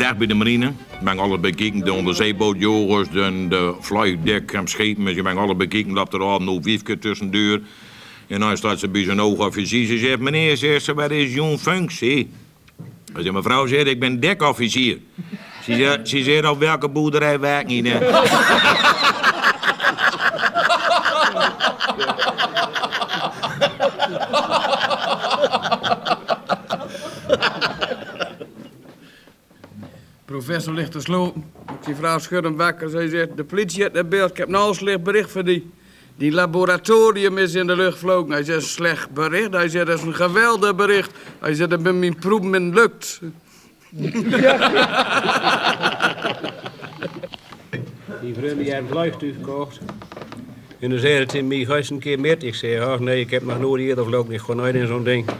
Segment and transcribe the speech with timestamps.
[0.00, 0.72] dag bij de marine.
[1.02, 5.14] Ben alles bekeken, de onderzeebootjogers, de, de vliegdek en schepen.
[5.14, 7.60] Je bent alles bekeken, dat er al nog wiefke tussendoor.
[8.26, 9.86] En dan staat ze bij zijn oogofficier.
[9.86, 12.30] Ze zegt, meneer, zegt ze, wat is jouw functie?
[13.14, 14.98] Als je mevrouw zegt, ik ben dekofficier.
[15.64, 17.88] Ze zegt, ze zegt op welke boerderij werk je?
[17.88, 17.98] hè?"
[30.30, 31.44] Professor ligt te slopen.
[31.84, 32.88] Die vrouw schudt hem wakker.
[32.88, 34.30] Zij zegt, de politie heeft het beeld.
[34.30, 35.70] Ik heb nou een slecht bericht voor die.
[36.16, 38.32] Die laboratorium is in de lucht gevlogen.
[38.32, 39.52] Hij zegt, slecht bericht?
[39.52, 41.10] Hij zegt, dat is een geweldig bericht.
[41.38, 43.20] Hij zegt, dat mijn proef lukt.
[48.22, 49.78] Die vriend die heeft vliegtuig gekocht.
[50.78, 52.42] En dan zei het in mij, eens een keer met.
[52.42, 54.32] Ik zei, oh nee, ik heb nog nooit eerder vlogen.
[54.32, 55.30] Ik ga nooit in zo'n ding.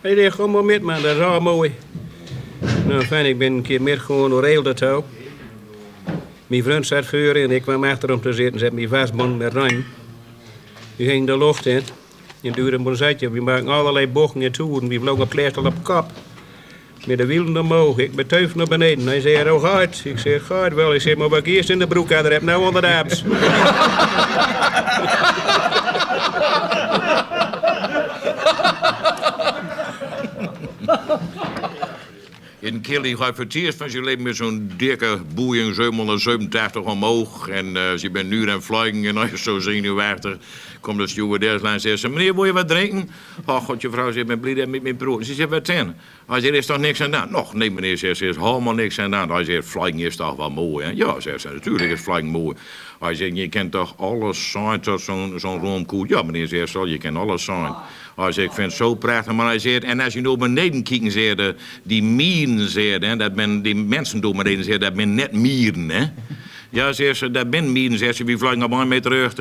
[0.00, 1.74] Hij zei, kom maar met man, dat is al mooi.
[2.86, 5.04] Nou fijn, ik ben een keer met gewoon door heel touw.
[6.46, 8.58] Mijn vriend zat voor en ik kwam achter hem te zitten.
[8.58, 9.84] Ze hebben me vastgebonden met ruim.
[10.96, 11.82] Die ging de lucht in.
[12.42, 13.30] En duurde een bonzetje.
[13.30, 14.88] We maken allerlei bochten en toeren.
[14.88, 16.10] We vlogen plastel op kop.
[17.06, 17.98] Met de wielen omhoog.
[17.98, 19.06] Ik ben teuf naar beneden.
[19.06, 20.94] Hij zei, hoe gaat Ik zeg, gaat wel.
[20.94, 23.04] Ik zeg, maar wat eerst in de broek had, heb nou onder de.
[32.66, 37.48] In Kelly gaat voor het eerst van zijn leven met zo'n dikke boeing 787 omhoog.
[37.48, 40.36] En eh, ze bent nu aan vliegen en als je zo zenuwachtig
[40.80, 42.08] komt de stewardess en zegt ze...
[42.08, 43.10] Meneer, wil je wat drinken?
[43.46, 45.24] Oh, god, je vrouw zegt, ben blij met mijn broer.
[45.24, 45.94] Ze zegt, wat dan?
[46.26, 47.30] Hij zegt, er is toch niks aan gedaan?
[47.30, 49.30] Nog, nee meneer, zegt ze, is helemaal niks aan gedaan.
[49.30, 50.92] Hij zegt, vliegen is toch wel mooi, hè?
[50.94, 52.56] Ja, zegt ze, natuurlijk is vliegen mooi.
[53.00, 55.00] Hij zegt, je kent toch alles zijn tot
[55.36, 56.08] zo'n roomkoe?
[56.08, 57.74] Ja, meneer, zegt ze, je kent alles zijn.
[58.16, 59.32] Hij zegt, ik vind het zo prachtig.
[59.32, 63.16] Maar hij zegt, en als je naar beneden kijkt, zegt hij, die mieren, zegt hij,
[63.16, 66.04] dat ben, die mensen door beneden, zegt dat ben net mieren, hè?
[66.70, 69.32] Ja, zegt ze, dat ben mieren, zegt ze, wie vliegen op een meter terug.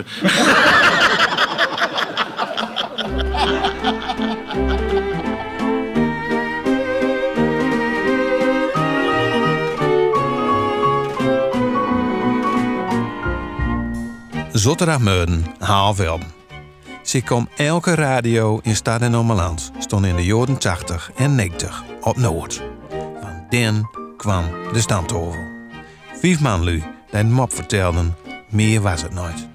[14.52, 16.28] Zotterdag-Meuden, Haalvelden.
[17.04, 21.84] Ze kwam elke radio in Stad en Ommeland stond in de jaren 80 en 90
[22.02, 22.75] op Noord.
[23.50, 25.36] Den kwam de stamtafel.
[26.14, 28.16] Vijf man lui die de mop vertelden,
[28.50, 29.48] meer was het nooit.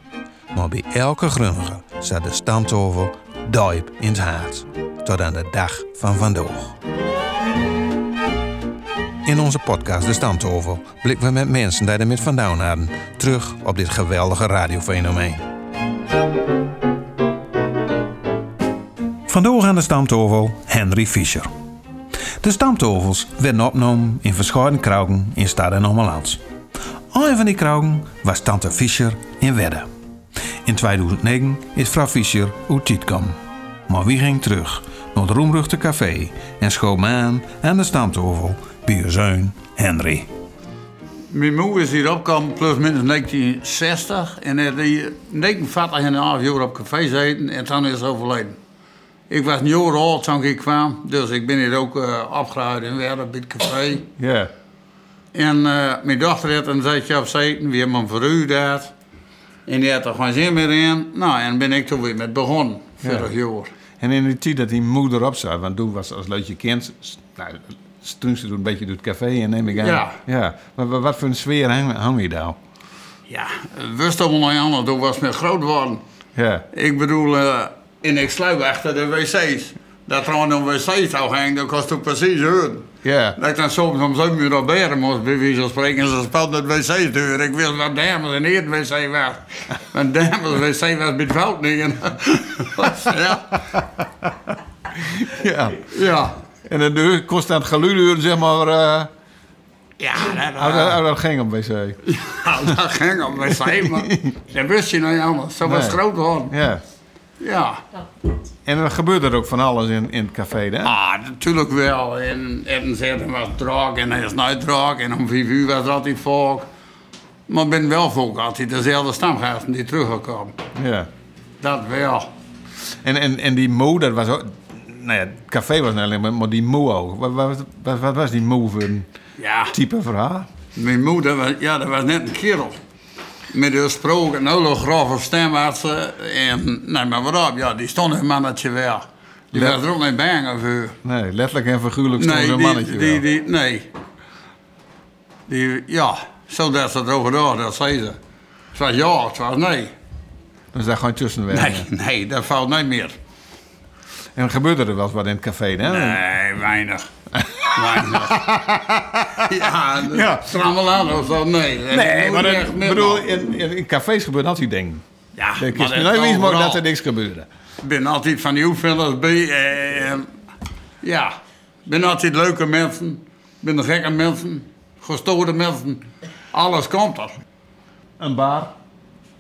[0.54, 3.10] Maar bij elke grunnige zat de stamtafel
[3.50, 4.64] diep in het hart.
[5.04, 6.78] Tot aan de dag van vandaag.
[9.30, 13.54] In onze podcast De Stamtafel blikken we met mensen die er met vandaan hadden terug
[13.64, 15.34] op dit geweldige radiofenomeen.
[19.26, 21.59] Vandaag aan de Stamtafel Henry Fischer.
[22.40, 26.40] De Stamtafels werden opgenomen in verschillende kruiken in Stad en Ommelands.
[27.12, 29.82] Een van die kruiken was Tante Fischer in Wedde.
[30.64, 33.10] In 2009 is vrouw Fischer uit.
[33.88, 34.82] Maar wie ging terug
[35.14, 38.54] naar het roemruchte café en schoof aan aan de stamtafel
[38.84, 40.26] bij zoon Henry.
[41.28, 46.42] Mijn moeder is hier opgekomen plus minus 1960 en heeft die 49 en een half
[46.42, 48.59] jaar op café gezeten en toen is overleden.
[49.30, 52.90] Ik was een jaar oud toen ik kwam, dus ik ben hier ook uh, opgehouden
[52.90, 54.00] in Werden bij het café.
[54.16, 54.50] Ja.
[55.32, 58.92] En eh, mijn dochter had een zetje op zitten, wie hebben hem verhuurd.
[59.64, 61.10] En die had er gewoon zin meer in.
[61.14, 63.68] Nou, en ben ik toen weer met begonnen, vorig jaar.
[63.98, 66.92] En in die tijd dat die moeder op zat, want toen was als leutje kind,
[67.36, 67.50] nou,
[68.18, 69.86] toen ze toen een beetje door het café en neem ik aan.
[69.86, 70.12] Ja.
[70.26, 70.56] ja.
[70.74, 72.54] Maar wa- wat voor een sfeer hang, hang je daar?
[73.22, 73.46] Ja,
[73.96, 75.98] wist allemaal nog anders, toen was het met groot worden.
[76.34, 76.64] Ja.
[76.72, 77.64] Ik bedoel, eh
[78.00, 79.72] en ik sluip achter de wc's.
[80.04, 82.82] Dat er aan een wc zou hangen, dat kost ook precies horen.
[83.02, 83.34] Ja.
[83.40, 86.08] Dat ik dan soms om zo'n uur op beren moest, bij wijze van spreken.
[86.08, 87.40] Ze speelden het wc-deur.
[87.40, 89.32] Ik wist wat dames en heren wc was.
[89.92, 91.80] Want dames wc was met fout niet.
[91.80, 91.98] En-
[93.14, 93.48] ja,
[95.42, 95.70] ja.
[95.98, 96.34] ja.
[96.68, 98.68] En de constant geluiden, zeg maar.
[98.68, 99.04] eh
[99.96, 100.12] Ja,
[100.52, 101.66] dat, dat, oh, dat ging op wc.
[102.44, 104.02] ja, dat ging op wc, maar
[104.52, 105.56] dat wist je nou niet anders.
[105.56, 106.48] Zo was het groot geworden.
[106.58, 106.80] Ja.
[107.40, 107.74] Ja.
[108.64, 110.82] En dan gebeurt er ook van alles in, in het café, hè?
[110.82, 112.20] Ah, natuurlijk wel.
[112.20, 114.94] En zeiden was druk en hij is nooit druk.
[114.98, 116.62] En om vijf uur was er altijd volk.
[117.46, 120.54] Maar ik ben wel volk altijd dezelfde stamgasten die teruggekomen.
[120.82, 121.08] Ja.
[121.60, 122.28] Dat wel.
[123.02, 124.44] En, en, en die moe, dat was ook...
[124.98, 127.18] Nou ja, het café was niet alleen maar, maar die moe ook.
[127.18, 129.04] Wat, wat, wat, wat was die moe voor een
[129.34, 130.46] Ja, type verhaal?
[130.72, 132.70] mijn moeder was, ja, dat was net een kerel.
[133.52, 136.18] Met de gesproken, een hele grove stemartsen.
[136.34, 139.00] En, nee, maar waarop, ja, die stond een mannetje wel.
[139.50, 139.70] Die Ja.
[139.74, 140.88] was er ook niet bang voor.
[141.00, 143.20] Nee, letterlijk en figuurlijk stond Nee, die, mannetje die, wel.
[143.20, 143.90] die, nee.
[145.46, 146.14] Die, ja,
[146.46, 148.04] zodat ze erover door, dat zei ze.
[148.70, 149.88] Het was ja, het was nee.
[150.72, 151.62] Dus daar gewoon tussenweg.
[151.62, 153.10] Nee, nee, dat valt niet meer.
[154.34, 155.90] En gebeurde er wel wat in het café, hè?
[155.98, 157.10] Nee, weinig.
[159.60, 160.40] ja, Ja.
[160.44, 161.78] Strammelaan of zo, nee.
[161.78, 165.02] Nee, maar nooit ik bedoel, in, in, in cafés gebeurt altijd dingen.
[165.34, 166.58] Ja, dat is maar overal.
[166.58, 167.46] dat er niks gebeurde.
[167.82, 169.48] Ik ben altijd van die hoeveelheid bij.
[169.48, 170.12] eh,
[171.00, 171.28] ja,
[171.84, 173.26] ik ben altijd leuke mensen.
[173.60, 174.64] Ik ben gekke mensen.
[175.00, 176.02] Gestoorde mensen.
[176.50, 177.30] Alles komt er.
[178.18, 178.66] Een bar,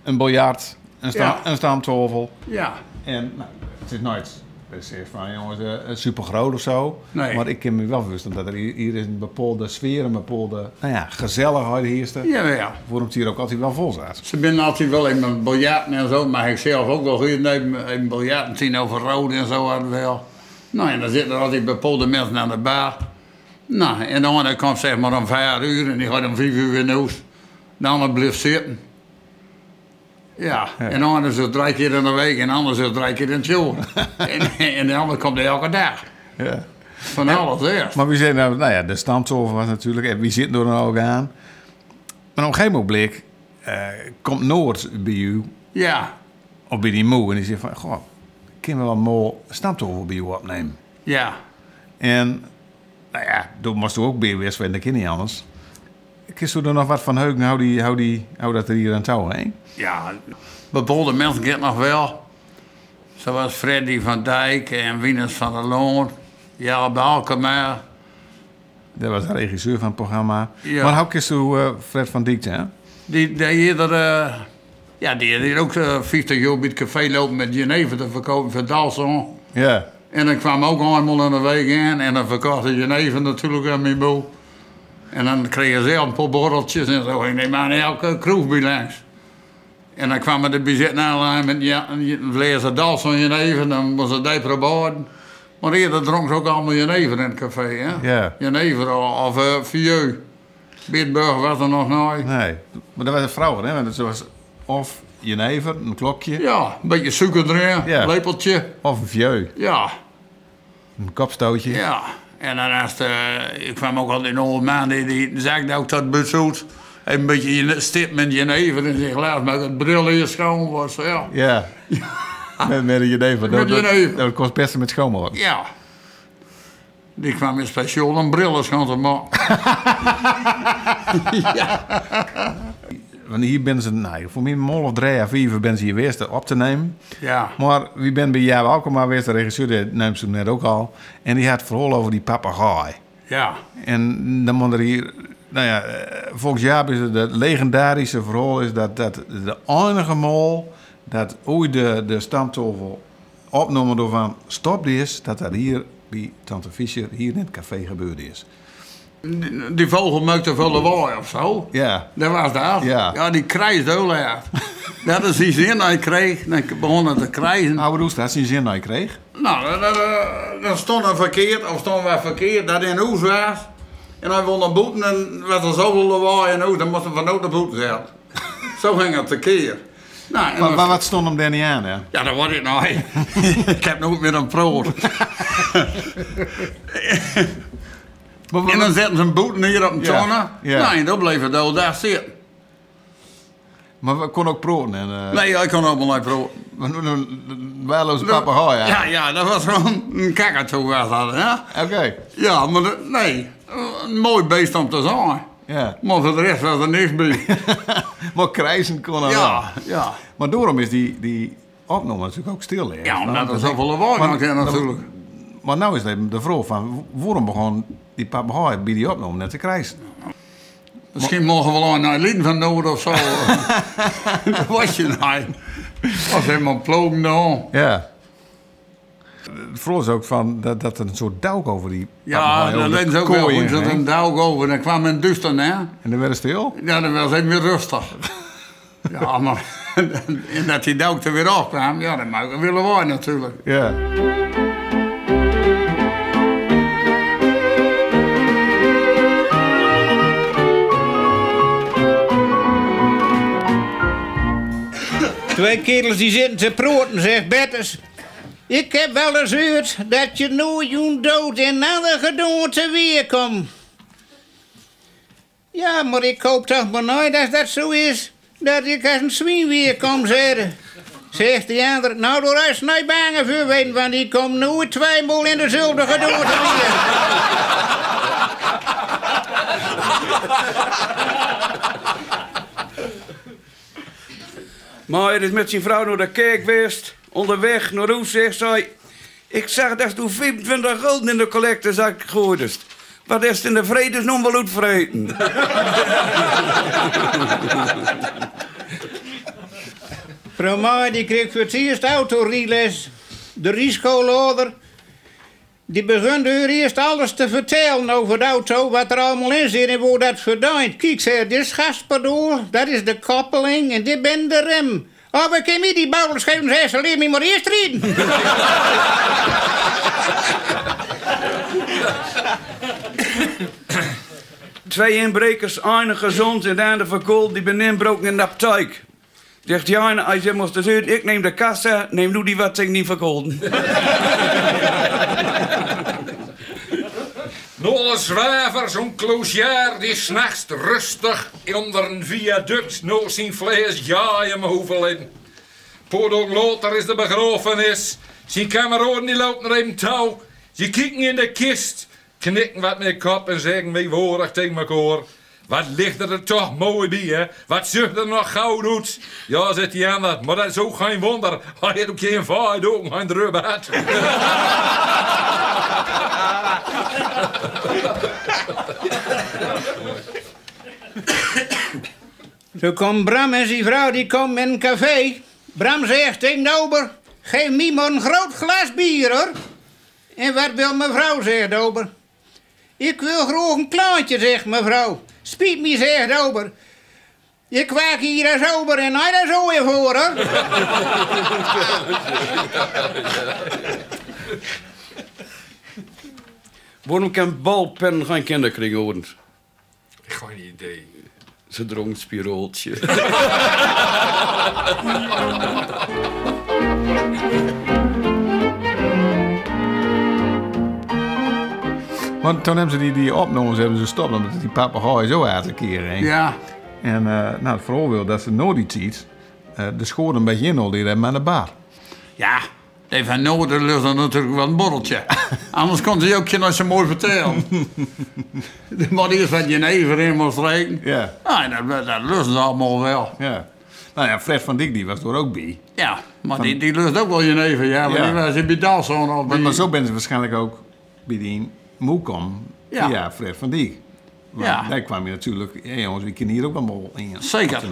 [0.02, 1.50] een biljart, een, sta Ja.
[1.50, 2.30] een staamtafel.
[2.44, 2.72] Ja.
[3.04, 3.48] En nou,
[3.82, 7.02] het is nooit het is van jongens, eh, super groot of zo.
[7.12, 7.34] Nee.
[7.34, 10.12] Maar ik kan me wel bewust dat er hier, hier is een bepaalde sfeer, een
[10.12, 12.28] bepaalde nou ja, gezelligheid heerste.
[12.28, 12.74] Ja, ja.
[12.86, 14.20] Waarom het hier ook altijd wel vol zat.
[14.22, 17.28] Ze zijn altijd wel in mijn biljarten en zo, maar ik zelf ook wel goed
[17.28, 17.40] in
[17.70, 20.26] mijn biljarten zien over rood en zo hadden we wel.
[20.70, 22.96] Nou, en dan zitten er altijd bepaalde mensen aan de bar.
[23.66, 26.52] Nou, en de ene komt zeg maar om vijf uur en die gaat om vijf
[26.52, 27.22] uur weer naar huis.
[27.76, 28.78] De ander blijft zitten.
[30.40, 33.12] Ja, en de ander zo drie keer in de week en de ander zo drie
[33.12, 33.74] keer in het jaar.
[34.16, 36.04] en, en de ander komt elke dag.
[36.36, 36.64] Ja.
[36.94, 37.96] Van alles eerst.
[37.96, 40.72] Maar wie zit nou, nou ja, de stamtafel was natuurlijk, en wie zit door een
[40.72, 41.32] ook aan.
[42.34, 43.22] Maar op een gegeven moment
[43.60, 43.86] eh,
[44.22, 45.42] komt Noord bij u,
[45.72, 46.16] Ja,
[46.68, 47.96] of bij die moe, en die zegt van, goh,
[48.60, 50.76] kunnen we wel mooi stamtafel bij u opnemen?
[51.02, 51.34] ja.
[51.98, 52.44] En,
[53.12, 55.44] nou ja, toen moest u ook bij wees, want dat kan niet anders.
[56.34, 58.94] Kist u er nog wat van heugen, hou, die, hou, die, hou dat er hier
[58.94, 59.54] aan touw heen?
[59.74, 60.12] Ja,
[60.70, 62.22] bepaalde mensen kennen nog wel.
[63.16, 66.10] Zoals Freddy van Dijk en Wieners van der Loon.
[66.56, 67.82] Ja, Balkema.
[68.92, 70.50] Dat was de regisseur van het programma.
[70.60, 70.84] Ja.
[70.84, 72.62] Maar hoe kist u eh, Fred van Dijk, hè?
[73.04, 74.34] Die deed er, eh,
[74.98, 78.50] ja, die hier ook eh 50 jaar bij het café lopen met Geneve te verkopen
[78.50, 79.26] voor Dalson.
[79.52, 79.86] Ja.
[80.10, 83.80] En dan kwam ook eenmaal in de week in en dan verkocht Geneve natuurlijk aan
[83.80, 84.30] mijn boel.
[85.10, 87.22] En dan kreeg je zelf een paar borreltjes en zo.
[87.22, 89.02] Ik neem aan elke kroeg bij langs.
[89.94, 94.20] En dan kwamen de bezitten aan met ja, een vlees Dalson Geneve, dan moest ze
[94.20, 95.06] die proberen.
[95.60, 98.12] Maar eerder dronk ze ook allemaal Jenever in het café, hè?
[98.14, 98.36] Ja.
[98.38, 100.14] Jenever of uh, Vieux.
[100.84, 102.26] Bitburg was er nog nooit.
[102.26, 102.54] Nee,
[102.94, 103.72] maar dat was een vrouw, hè?
[103.74, 104.24] Want het was
[104.64, 108.06] of jenever, een klokje, Ja, een beetje suiker erin, Ja.
[108.06, 108.66] lepeltje.
[108.80, 109.90] of een vieux, Ja,
[110.98, 111.70] een kopstootje.
[111.72, 112.00] ja.
[112.40, 115.76] En daarnaast, eh ik kwam ook al in een oude man die, die zei dat
[115.76, 116.64] ook dat bezoekt.
[117.04, 120.94] Een beetje je stip met Jenever en zich laat maar het bril hier schoon was.
[120.94, 121.26] Ja.
[121.32, 121.66] Ja.
[122.68, 123.50] Met, met een jenever.
[123.50, 124.16] Dat, Met dat, jenever.
[124.16, 125.38] dat kost best met schoonmaken.
[125.38, 125.64] ja.
[127.14, 129.40] Die kwam in speciaal een bril schoon te maken.
[133.30, 135.94] Want hier ben ze, nou, voor mij mol of drie à vier ben ze hier
[135.94, 136.96] weer op te nemen.
[137.20, 137.50] Ja.
[137.58, 140.62] Maar wie ben bij jou ook maar weer de regisseur, die neemt ze net ook
[140.62, 140.94] al.
[141.22, 142.94] En die had vooral over die papegaai.
[143.26, 143.54] Ja.
[143.84, 145.14] En dan moet er hier,
[145.48, 150.14] nou ja, eh, volgens Jaap is het het legendarische verhaal is dat, dat de enige
[150.14, 150.72] mol
[151.04, 153.02] dat ooit de, de stamtafel
[153.48, 157.86] opnomen door van stop is, dat dat hier bij Tante Fischer hier in het café
[157.86, 158.44] gebeurd is.
[159.22, 161.68] Die, die vogel maakte veel lawaai of zo.
[161.72, 162.82] Ja, Dat was dat.
[162.82, 163.30] Ja.
[163.30, 164.38] die krijst heel erg.
[165.06, 166.44] dat is die zin hij kreeg.
[166.44, 167.78] Dan begon het te krijgen.
[167.78, 169.18] oude roest, dat zijn zin dat je kreeg.
[169.38, 169.80] Nou,
[170.62, 173.58] dan stond er verkeerd, of stond wij verkeerd, dat in huis was.
[174.20, 177.24] En hij wilde boeten en werd er zoveel lawaai in huis, dan moest hij van
[177.24, 178.06] nood de boete zetten.
[178.82, 179.76] Zo ging het tekeer.
[180.26, 181.96] Nou, Maar, wat stond hem daar niet aan, hè?
[182.10, 182.86] ja, dat word ik nou.
[183.76, 184.86] ik heb nooit meer een proot.
[188.50, 190.46] Maar, En dan zetten ze een boete hier op een Ja, tonne.
[190.62, 190.94] ja.
[190.94, 192.32] En dan bleef het al daar zitten.
[193.98, 194.94] maar we konden ook proten.
[194.94, 196.50] En, eh Nee, ik kon ook wel niet proot.
[196.78, 198.86] we doen een waardeloze papegaai, ja.
[198.86, 201.82] Ja, ja, dat was gewoon een kakatoe was dat, hè?
[201.82, 203.48] Oké, Ja, maar de- nee,
[204.04, 205.42] een mooi beest om te zijn.
[205.66, 205.96] ja.
[206.02, 207.44] Maar voor de rest was er niks bij.
[208.34, 209.30] maar krijzen kon wel.
[209.30, 210.12] ja, ja.
[210.36, 212.90] Maar daarom is die, die opname natuurlijk ook stil.
[212.90, 212.98] hè?
[213.02, 214.98] Ja, omdat er Dat- zoveel lawaai maakt, natuurlijk.
[215.62, 217.84] Maar nou is de, de vraag van, waarom begon
[218.20, 219.96] die papegaai bij die opname net te krijgen?
[221.12, 223.10] Misschien mogen we wel een Eileen van Noord of zo.
[224.50, 225.44] dat was je nou.
[226.32, 227.64] Was helemaal plogen dan.
[227.72, 228.08] Ja.
[229.70, 233.10] Het vroeg is ook van dat, dat er een soort duik over die Ja, dat
[233.10, 233.68] ze ook wel goed.
[233.68, 234.68] Dat een dauw over.
[234.68, 235.72] Dan kwam een duister, hè?
[235.72, 236.74] En dan werd het stil.
[236.84, 238.04] Ja, dan was hij weer rustig.
[239.20, 239.64] ja, maar...
[240.56, 243.54] en dat die dauw er weer afkwam, ja, dat willen wij natuurlijk.
[243.64, 243.94] Ja.
[255.60, 257.96] Twee kerels die zitten te proten, zegt Bertus.
[258.66, 263.68] Ik heb wel eens gehoord dat je nooit je dood in andere gedoente weer komt.
[265.72, 269.30] Ja, maar ik hoop toch maar nooit als dat zo is, dat ik als een
[269.30, 270.26] zwien weer kom.
[271.30, 275.44] Zegt de ander, nou door is niet bang voor weten, want die komt nooit tweemaal
[275.44, 276.38] in dezelfde gedoe weer.
[285.10, 287.14] Maar hij is met zijn vrouw naar de kerk geweest.
[287.28, 288.88] Onderweg naar huis zegt zij...
[289.48, 292.78] Ik zag dat toen 25 gulden in de collectezak gegooid is.
[293.26, 295.28] Wat is het in de vredesnaam wel uitvreten?
[300.54, 303.10] Vrouw die kreeg voor het eerst autories.
[303.52, 304.72] De risicolooder.
[305.92, 309.88] Die begon haar eerst alles te vertellen over de auto, wat er allemaal in zit
[309.88, 310.96] en hoe dat verdwijnt.
[310.96, 315.08] Kijk, zei, dit is gaspedoel, dat is de koppeling en dit ben de rem.
[315.30, 318.00] Oh, we kunnen niet die bouwers geven, zei ze, maar eerst rijden.
[324.88, 329.02] Twee inbrekers, een gezond en de andere verkoeld, die ben inbroken in de apteek.
[329.64, 332.88] Zegt ene, hij zegt, moest uit, ik neem de kassa, neem nu die wat zich
[332.88, 333.60] niet verkoolden.
[338.10, 345.06] Nolle zwaver, zo'n clochier, die s'nachts rustig onder een viaduct nog zijn vlees jaaien hoeveel
[345.06, 345.30] in.
[346.08, 348.18] Poort later is de begrafenis.
[348.46, 350.42] Zijn kameraden die lopen er in touw.
[350.72, 355.24] Ze kijken in de kist, knikken wat met kop en zeggen meeworig tegen elkaar.
[355.68, 357.46] Wat ligt er toch mooi bij, hè?
[357.66, 359.18] Wat zucht er nog gauw doet?
[359.46, 361.60] Ja, zegt die ander, maar dat is ook geen wonder.
[361.80, 363.88] Hij heeft ook geen vaart, ook geen drubbad.
[372.80, 375.42] Zo komt Bram en zijn vrouw, die komen in een café.
[375.64, 377.10] Bram zegt tegen de ober,
[377.42, 379.50] geef me een groot glas bier, hoor.
[380.36, 382.08] En wat wil mevrouw, zegt de ober.
[382.96, 385.22] Ik wil graag een kleintje, zegt mevrouw.
[385.42, 386.72] Spiet me, zegt de ober.
[387.68, 390.32] Je hier als ober en hij daar zo weer voor, hoor.
[397.10, 399.24] Waarom kan balpen geen kinderen krijgen worden?
[400.22, 401.06] Geen idee.
[401.68, 402.90] Ze dronk spirooltje.
[412.42, 415.66] Want toen hebben ze die, die opnames hebben ze gestopt, omdat die papegaai zo uit
[415.66, 416.24] een keer heen.
[416.24, 416.56] Ja,
[417.02, 419.26] En uh, nou, het vooral wil dat ze nooit die tijd
[419.78, 421.70] uh, de school een beetje inholden die hebben aan de bar.
[423.10, 425.24] Die van Noorden lust dan natuurlijk wel een borreltje.
[425.70, 427.64] Anders kon ze ook je nog zo mooi vertellen.
[428.88, 431.00] de man eerst wat jenever in moest rekenen.
[431.04, 433.30] Ja, Nou, dat, dat lusten ze allemaal wel.
[433.38, 433.68] ja.
[434.14, 435.78] Nou ja, Fred van Dijk die was er ook bij.
[435.94, 437.84] Ja, maar die, die lust ook wel jenever.
[437.84, 438.24] Ja, maar Ja.
[438.24, 439.58] die was in Bidalson of Maar, bij...
[439.58, 440.82] maar zo ben ze waarschijnlijk ook
[441.24, 443.08] bij die Moekom Ja.
[443.08, 443.92] via Fred van Dijk.
[444.50, 444.88] Want Ja.
[444.88, 447.82] daar kwam je natuurlijk, ja jongens, we kunnen hier ook allemaal in Zeker.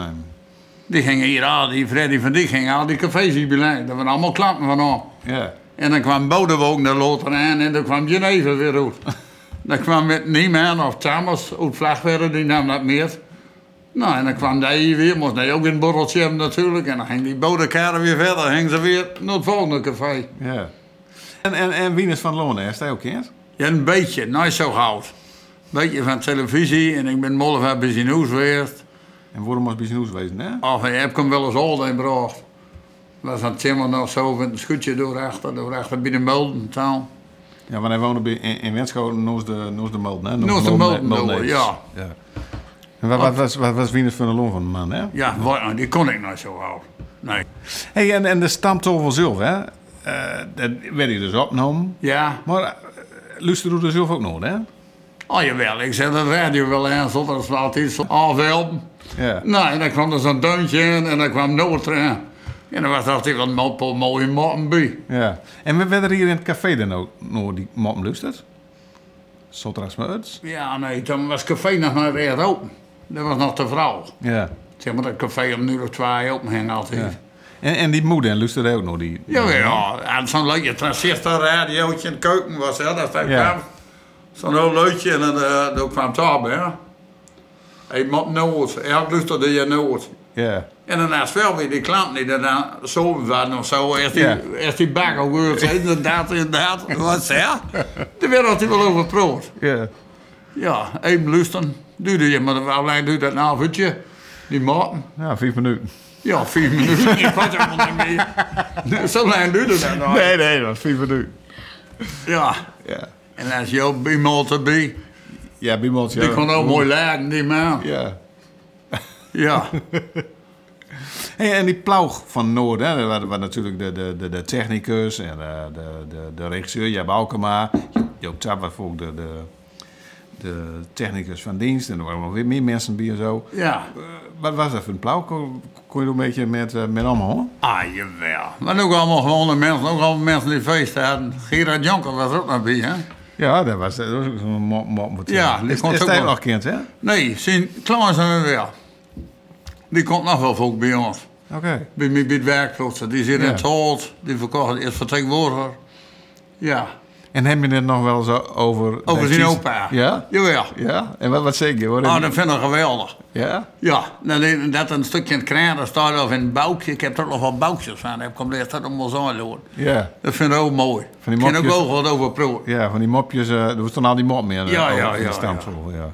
[0.90, 4.06] Die gingen hier al, die Freddy van Dijk ging al die cafés bij Dat waren
[4.06, 5.04] allemaal klanten van.
[5.24, 5.54] Ja.
[5.74, 8.94] En dan kwam Bodewoog naar Lothar aan en dan kwam Geneve weer uit.
[9.62, 13.10] dan kwam met Nieman of Thomas uit Vlagwerden, die nam dat meer.
[13.92, 16.86] Nou, en dan kwam hij hier weer, moest hij ook een borreltje hebben natuurlijk.
[16.86, 20.26] En dan ging die bodekaren weer verder, ging ze weer naar het volgende café.
[20.40, 20.70] ja.
[21.42, 23.32] En, en, en Wieners van Lonen, is dat ook kind?
[23.56, 25.12] Ja, een beetje, nooit zo goud.
[25.70, 28.84] Beetje van televisie en ik ben molle van bij nieuws geweest.
[29.32, 30.68] En waarom was zijn hoes geweest, hè?
[30.74, 32.42] Of ik heb hem wel eens al in gebracht.
[33.20, 36.68] Was aan het timmer nog zo met een schuutje doorachter, doorachter bij de Mulden.
[36.68, 37.08] taal.
[37.66, 40.36] Ja, want hij woonde bij, in, in Wenschoten, noos de, noos de Molden, hè?
[40.36, 41.78] Noos de Molden, door, ja.
[41.94, 42.08] ja.
[43.00, 45.04] En wat, wat, was, wat was Wieners van de Loon van de man, hè?
[45.12, 46.86] Ja, wa- die kon ik nooit zo houden.
[47.20, 47.42] Nee.
[47.92, 49.54] Hey, en, en de stamtafel zelf, hè?
[50.02, 51.96] Eh, dat werd hij dus opgenomen.
[51.98, 52.68] Ja, Maar uh,
[53.38, 54.54] luisterde er zelf ook nog, hè?
[55.26, 58.82] oh jawel, ik zet de radio wel aan, zodat het wel altijd zo afhelpen.
[59.16, 59.40] Ja.
[59.44, 62.16] Nou, en dan kwam er zo'n deuntje in en dan kwam Noord erin.
[62.70, 64.98] En dan was er altijd wat mo- mooie moppen bij.
[65.08, 65.40] ja.
[65.64, 68.44] En we werden hier in het café dan ook nog die moppen lusterd?
[69.50, 72.70] Sotra's met Ja, nee, toen was het café nog maar weer open.
[73.06, 74.04] Dat was nog de vrouw.
[74.18, 74.48] Ja.
[74.76, 77.00] Zeg maar, dat café om nu of twee open ging altijd.
[77.00, 77.18] ja.
[77.68, 79.20] En, en die moeder lusterde ook nog die...
[79.24, 79.98] Ja, ja.
[80.18, 82.84] En zo'n leukje transistorradiootje in de keuken was, hè.
[82.94, 83.58] Dat Ja.
[84.32, 86.58] Zo'n heel leukje en dan, uh, dan kwam het op, hè.
[87.88, 88.74] Hij moet nooit.
[88.74, 90.08] Hij luisterde je nooit.
[90.32, 90.68] Ja.
[90.84, 93.96] En daarnaast wel weer die klanten die er dan zo waren of zo.
[93.96, 94.38] Eerst die, Ja.
[94.76, 95.62] die bak gehoord.
[95.62, 96.84] Inderdaad, inderdaad.
[96.96, 97.46] Wat zeg?
[98.18, 99.42] Daar werd altijd wel over.
[99.60, 99.88] Ja.
[100.52, 101.76] Ja, even luisteren.
[101.96, 102.54] Duurde je, maar
[102.84, 103.94] lang duurt dat nou, weet je?
[104.46, 105.04] Die maten.
[105.18, 105.90] Ja, vijf minuten.
[106.20, 107.18] Ja, vier minuten.
[107.18, 108.06] Ik was helemaal niet
[108.86, 109.08] meer.
[109.08, 110.36] Zo lang duurde dat nou.
[110.36, 111.32] nee, dat was vijf minuten.
[112.26, 112.54] Ja.
[112.86, 113.08] Ja.
[113.34, 114.96] En als je ook bij iemand erbij.
[115.58, 115.78] Ja.
[115.92, 117.80] Oh, Die kon ook mooi lagen, die man.
[117.84, 118.18] Ja.
[119.32, 119.68] Ja.
[121.36, 125.18] Hey, en die ploeg van Noord, hè, waar, waar natuurlijk de, de, de, de technicus
[125.18, 127.70] en eh, de, de, de regisseur, Jab Alkema,
[128.18, 129.28] Joop Tap was ook de, de,
[130.40, 133.46] de technicus van dienst en er waren nog weer meer mensen bij en zo.
[133.52, 133.86] Ja.
[133.96, 134.02] Eh,
[134.38, 135.26] wat was dat voor een ploeg?
[135.26, 137.48] Kon, kon je er een beetje met, eh, met allemaal?
[137.60, 138.46] Ah, jawel.
[138.58, 141.32] Maar ook allemaal gewone mensen, ook allemaal mensen die feest hadden.
[141.40, 142.94] Gerard Jonker was ook nog bij, hè?
[143.38, 144.86] Ja, dat was, dat was ook zo'n mop.
[144.86, 146.26] mop Ja, die is, komt is ook hij wel.
[146.26, 146.74] nog kind, hè?
[147.00, 148.70] Nee, zijn klaar zijn we wel.
[149.88, 151.18] Die komt nog wel volk bij ons.
[151.50, 151.86] Oké.
[151.94, 153.10] Bij mij bij het.
[153.10, 155.70] Die zit in het hout, die verkocht is vertegenwoordiger.
[156.58, 156.86] Ja.
[157.32, 158.86] En heb je het nog wel zo over...
[159.04, 159.88] Over dat zijn kies- opa.
[159.90, 160.26] Ja?
[160.30, 160.64] Jawel.
[160.76, 161.14] Ja?
[161.18, 162.06] En wat, wat zeg je hoor?
[162.06, 163.16] Ah, dat vind ik geweldig.
[163.32, 163.68] Ja?
[163.78, 166.92] Ja, nou, nee, dat een stukje in het kraan, dat staat of in een boukje.
[166.92, 168.22] Ik heb er nog wat boukjes van.
[168.22, 170.10] Ik kom eerst dat allemaal zo aan Ja.
[170.22, 171.06] Dat vind ik ook mooi.
[171.20, 172.72] Van die ik kan ook wel wat over proeven.
[172.72, 174.64] Ja, van die mopjes, eh er was dan al die mop meer.
[174.66, 176.12] eh, Ja, ja, de ja, stamtafel, ja.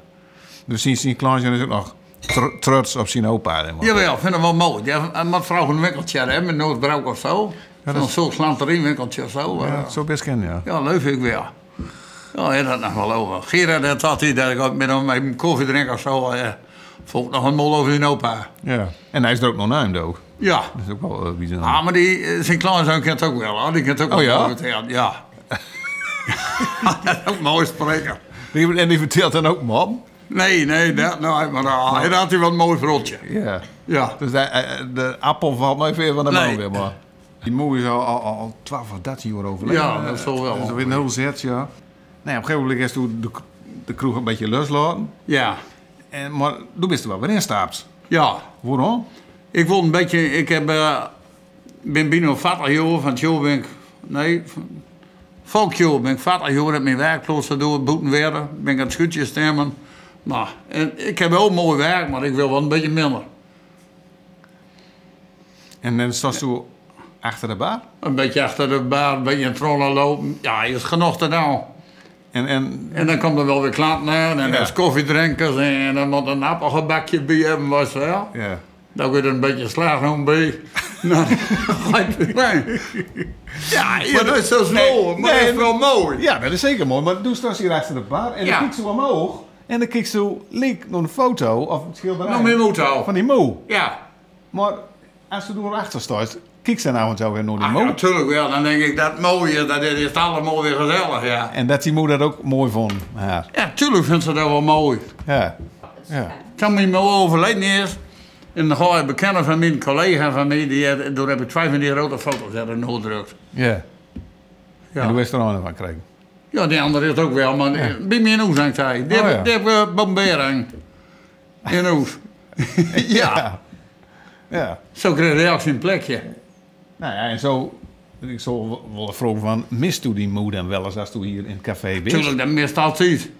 [0.65, 3.65] Dus zien Klaasje is ook nog tr- trots op zijn opa.
[3.81, 4.85] Jawel, vind ik wel mooi.
[4.85, 7.53] Ja, wat vrouw een winkeltje hebben, met Noordbroek of zo.
[7.85, 9.57] Dat Zo'n is- soort slanteriewinkeltje of zo.
[9.61, 10.61] Ja, Ja, dat zou best kennen, ja.
[10.65, 11.45] ja leuk vind ik wel.
[12.37, 13.43] Ja, hij dat nog wel over.
[13.43, 16.31] Gerard dat had hij dat ik met hem een koffie drink of zo.
[16.31, 16.49] Eh,
[17.05, 18.47] vond ik nog een mol over zijn opa.
[18.63, 18.89] ja.
[19.11, 20.21] En hij is er ook nog naamd ook.
[20.37, 20.57] Ja.
[20.57, 21.69] Dat is ook wel uh, bijzonder.
[21.69, 23.59] Ah, maar die, eh, zijn kleinzoon kent ook wel.
[23.59, 23.73] Hoor.
[23.73, 24.25] Die kent ook Oh, wel
[24.63, 24.83] ja?
[24.87, 25.25] Ja.
[27.05, 28.17] dat is ook mooi spreken.
[28.77, 30.09] En die vertelt dan ook mop.
[30.27, 31.51] Nee, nee, dat nooit.
[31.53, 33.19] Maar uh, hij had hij wel een mooi vrootje.
[33.29, 33.61] Ja.
[33.85, 34.15] Ja.
[34.19, 36.47] Dus de, eh, de appel valt nooit weer van de Nee.
[36.47, 36.93] boom weer, maar...
[37.45, 39.83] Die moe is al, al, al 12 of 13 jaar overleden.
[39.83, 40.67] Ja, dat zal wel.
[40.67, 41.69] Dat is een heel zet, ja.
[42.23, 43.31] Nee, op een gegeven moment is toen de,
[43.85, 45.11] de kroeg een beetje loslaten.
[45.25, 45.57] Ja.
[46.09, 47.87] En, maar toen bist er wel weer instapt.
[48.09, 48.43] Ja.
[48.61, 49.07] Waarom?
[49.51, 51.05] Ik vond een beetje, ik heb, eh,
[51.83, 53.67] ben binnen 40 jaar van het ben ik,
[54.01, 54.43] nee,
[55.45, 58.49] volkjaar ben ik 40 jaar met mijn werkplaats door boeten werden.
[58.61, 59.75] Ben ik aan het schutje stemmen.
[60.23, 63.23] Nou, en ik heb wel mooi werk, maar ik wil wel een beetje minder.
[65.81, 66.61] En dan stond ze
[67.25, 67.81] achter de bar.
[68.01, 70.39] Een beetje achter de bar, een beetje in het rollen lopen.
[70.41, 71.61] Ja, is genoeg te doen.
[72.31, 74.55] En, en En dan komt er wel weer klanten aan en Ja.
[74.55, 78.29] er is koffiedrinkers en dan moet een appelgebakje bij hebben, was wel.
[78.33, 78.59] ja.
[78.93, 80.61] Dan wordt er een beetje slagroom bij.
[81.03, 81.25] nou,
[82.35, 82.81] heen.
[83.71, 86.19] Ja, ja, dat is zo snel, maar dat is wel mooi.
[86.23, 87.03] Ja, dat is zeker mooi.
[87.05, 88.51] Maar stond ze hier achter de bar en Ja.
[88.51, 89.41] dan kijkt ze omhoog.
[89.67, 92.33] En dan kijkt ze leek naar een foto of het schilderij.
[92.33, 92.75] Nog meer.
[93.05, 93.55] Van die moe.
[93.67, 93.99] Ja.
[94.51, 94.73] Maar
[95.29, 97.81] als ze er achter staat, kijkt ze nou zo weer naar die Ah, moe.
[97.81, 98.51] ja, natuurlijk wel.
[98.51, 101.51] Dan denk ik dat mooie, dat is allemaal weer gezellig, ja.
[101.53, 102.93] En dat die moe dat ook mooi vond.
[103.15, 103.47] Haar.
[103.53, 104.99] Ja, tuurlijk vindt ze dat wel mooi.
[105.27, 105.57] Ja.
[106.07, 106.31] Ja.
[106.55, 107.97] Toen mijn moe overleden is,
[108.53, 111.69] en dan ga ik bekennen van mijn collega van mij, die, daar heb ik twee
[111.69, 113.35] van die rode foto's hebben noordrukt.
[113.51, 113.83] Ja.
[114.93, 115.03] Ja.
[115.03, 116.03] En hoe is er nou van krijgen?
[116.51, 119.07] Ja, die andere is het ook wel, maar bij mij in Oes hangt hij.
[119.07, 119.43] Die Oh, hebben ja.
[119.43, 120.67] die hebben bombering.
[121.71, 122.17] In Oes.
[123.21, 123.61] ja.
[124.49, 124.79] Ja.
[124.93, 126.21] Zo kreeg hij ook zijn plekje.
[127.05, 127.79] Nou ja, en zo...
[128.21, 131.45] Ik zou wel vroeg van, mist u die moe dan wel eens als u hier
[131.45, 132.09] in het café bent?
[132.09, 133.31] Tuurlijk, dat mist altijd.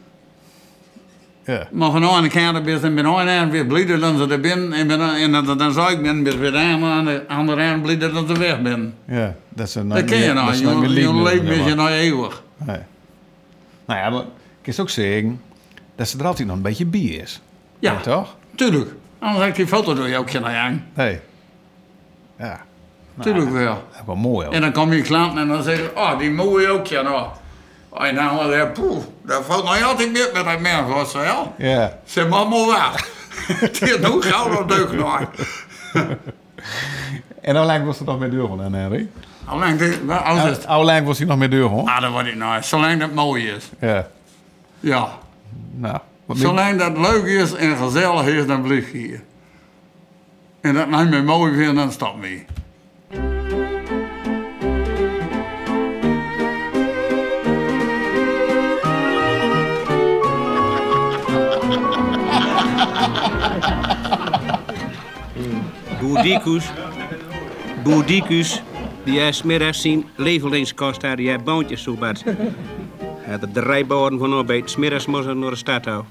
[1.45, 1.69] Ja.
[1.73, 4.73] Maar van de ene kant ben je aan en weer blieder dan ze er binnen.
[4.73, 8.13] En, ben, en dan, dan zou ik ben, ben weer aan de andere kant blieder
[8.13, 8.95] dan ze weg ben.
[9.05, 9.35] Ja.
[9.49, 10.53] Dat, ze Dat ken je nou.
[10.53, 12.43] Je, je zeg met je nou eeuwig.
[12.57, 12.79] Nee.
[13.85, 14.25] Nou ja, maar
[14.63, 15.41] ik kan ook zeggen
[15.95, 17.41] dat ze er altijd nog een beetje bij is.
[17.79, 18.01] Ja.
[18.01, 18.37] toch?
[18.55, 18.91] Tuurlijk.
[19.19, 20.85] Anders heb ik die foto door je ook naar aan.
[20.95, 21.19] Nee.
[22.39, 22.61] Ja.
[23.21, 23.85] Tuurlijk wel.
[23.93, 24.55] Dat wel mooi hoor.
[24.55, 27.29] En dan kom je klant en dan zeg je, oh, die mooie ook ja nou.
[27.95, 31.55] En dan was hij, poeh, dat valt nou altijd meer met dat mens, was wel.
[31.59, 31.99] Ja.
[32.05, 33.07] Zeg maar maar waar.
[33.47, 35.21] Het is nog gauw op deuk nog.
[37.41, 39.09] En hoe lang was het nog met deur aan, Henry?
[39.45, 41.05] Hoe lang het?
[41.05, 41.89] was hij nog met deur hoor?
[41.89, 42.63] Ah, dat wordt niet nou.
[42.63, 43.71] Zolang dat mooi is.
[43.81, 44.07] Ja.
[44.81, 45.09] Ja.
[45.75, 45.99] Nou.
[46.29, 49.23] Zolang dat leuk is en gezellig is, dan blijf je hier.
[50.61, 52.45] En dat nou me mooi vindt, dan stop mee.
[66.05, 66.71] Boerdicus.
[67.83, 68.63] Boerdicus.
[69.05, 71.01] Die heeft smiddags zijn levelingskost.
[71.17, 72.23] Die heeft boontjes zo bad.
[72.99, 74.71] Hij had de drijfborden van arbeid.
[74.71, 76.05] Smiddags moest hij naar de stad toe.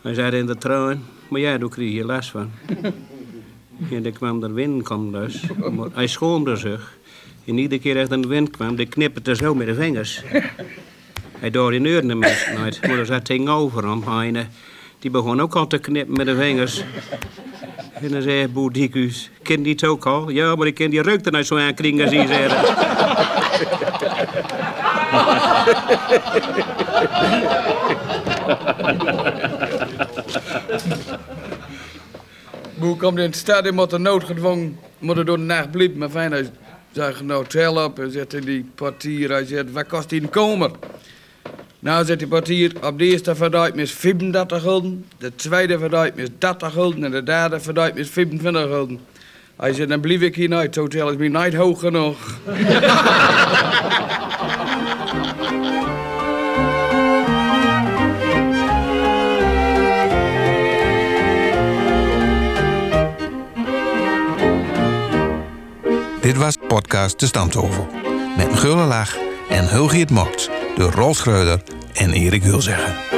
[0.00, 1.02] Hij zei in de trein.
[1.28, 2.50] Maar ja, daar kreeg je last van.
[3.90, 5.42] En dan kwam er wind kwam dus.
[5.92, 6.96] Hij schoonde zich.
[7.44, 10.22] En iedere keer als een wind kwam, die knipperde zo met de vingers.
[11.38, 12.54] Hij door in de mensen.
[12.54, 14.34] Maar er zat tegenover hem.
[14.36, 14.44] Eh,
[14.98, 16.84] die begon ook al te knippen met de vingers.
[18.00, 20.30] En dan zei Boerdicus, ken die het ook al?
[20.30, 22.52] Ja, maar ik ken die reuk er nou zo aan kringen, hij zei.
[32.78, 35.98] Hoe komt in het stad in moet er noodgedwongen, er door de nacht blijven.
[35.98, 36.50] Maar fijn, hij
[36.92, 40.30] zegt nou tel op en zet in die portier, hij zegt, wat kost die een
[40.30, 40.70] komer?
[41.86, 46.30] Nou zet die portier op de eerste verduid met 35 gulden, de tweede verduid met
[46.38, 49.00] 30 gulden en de derde verduid met 25 gulden.
[49.56, 52.40] Hij zegt, dan blijf ik hier nooit, hotel is mij nooit hoog genoeg.
[66.20, 67.88] Dit was podcast De Stamtovel.
[68.36, 69.04] Met gulle
[69.48, 71.62] en Hulgiet Mokt door Rolf Schreuder
[71.92, 73.15] en Erik Hulzeggen.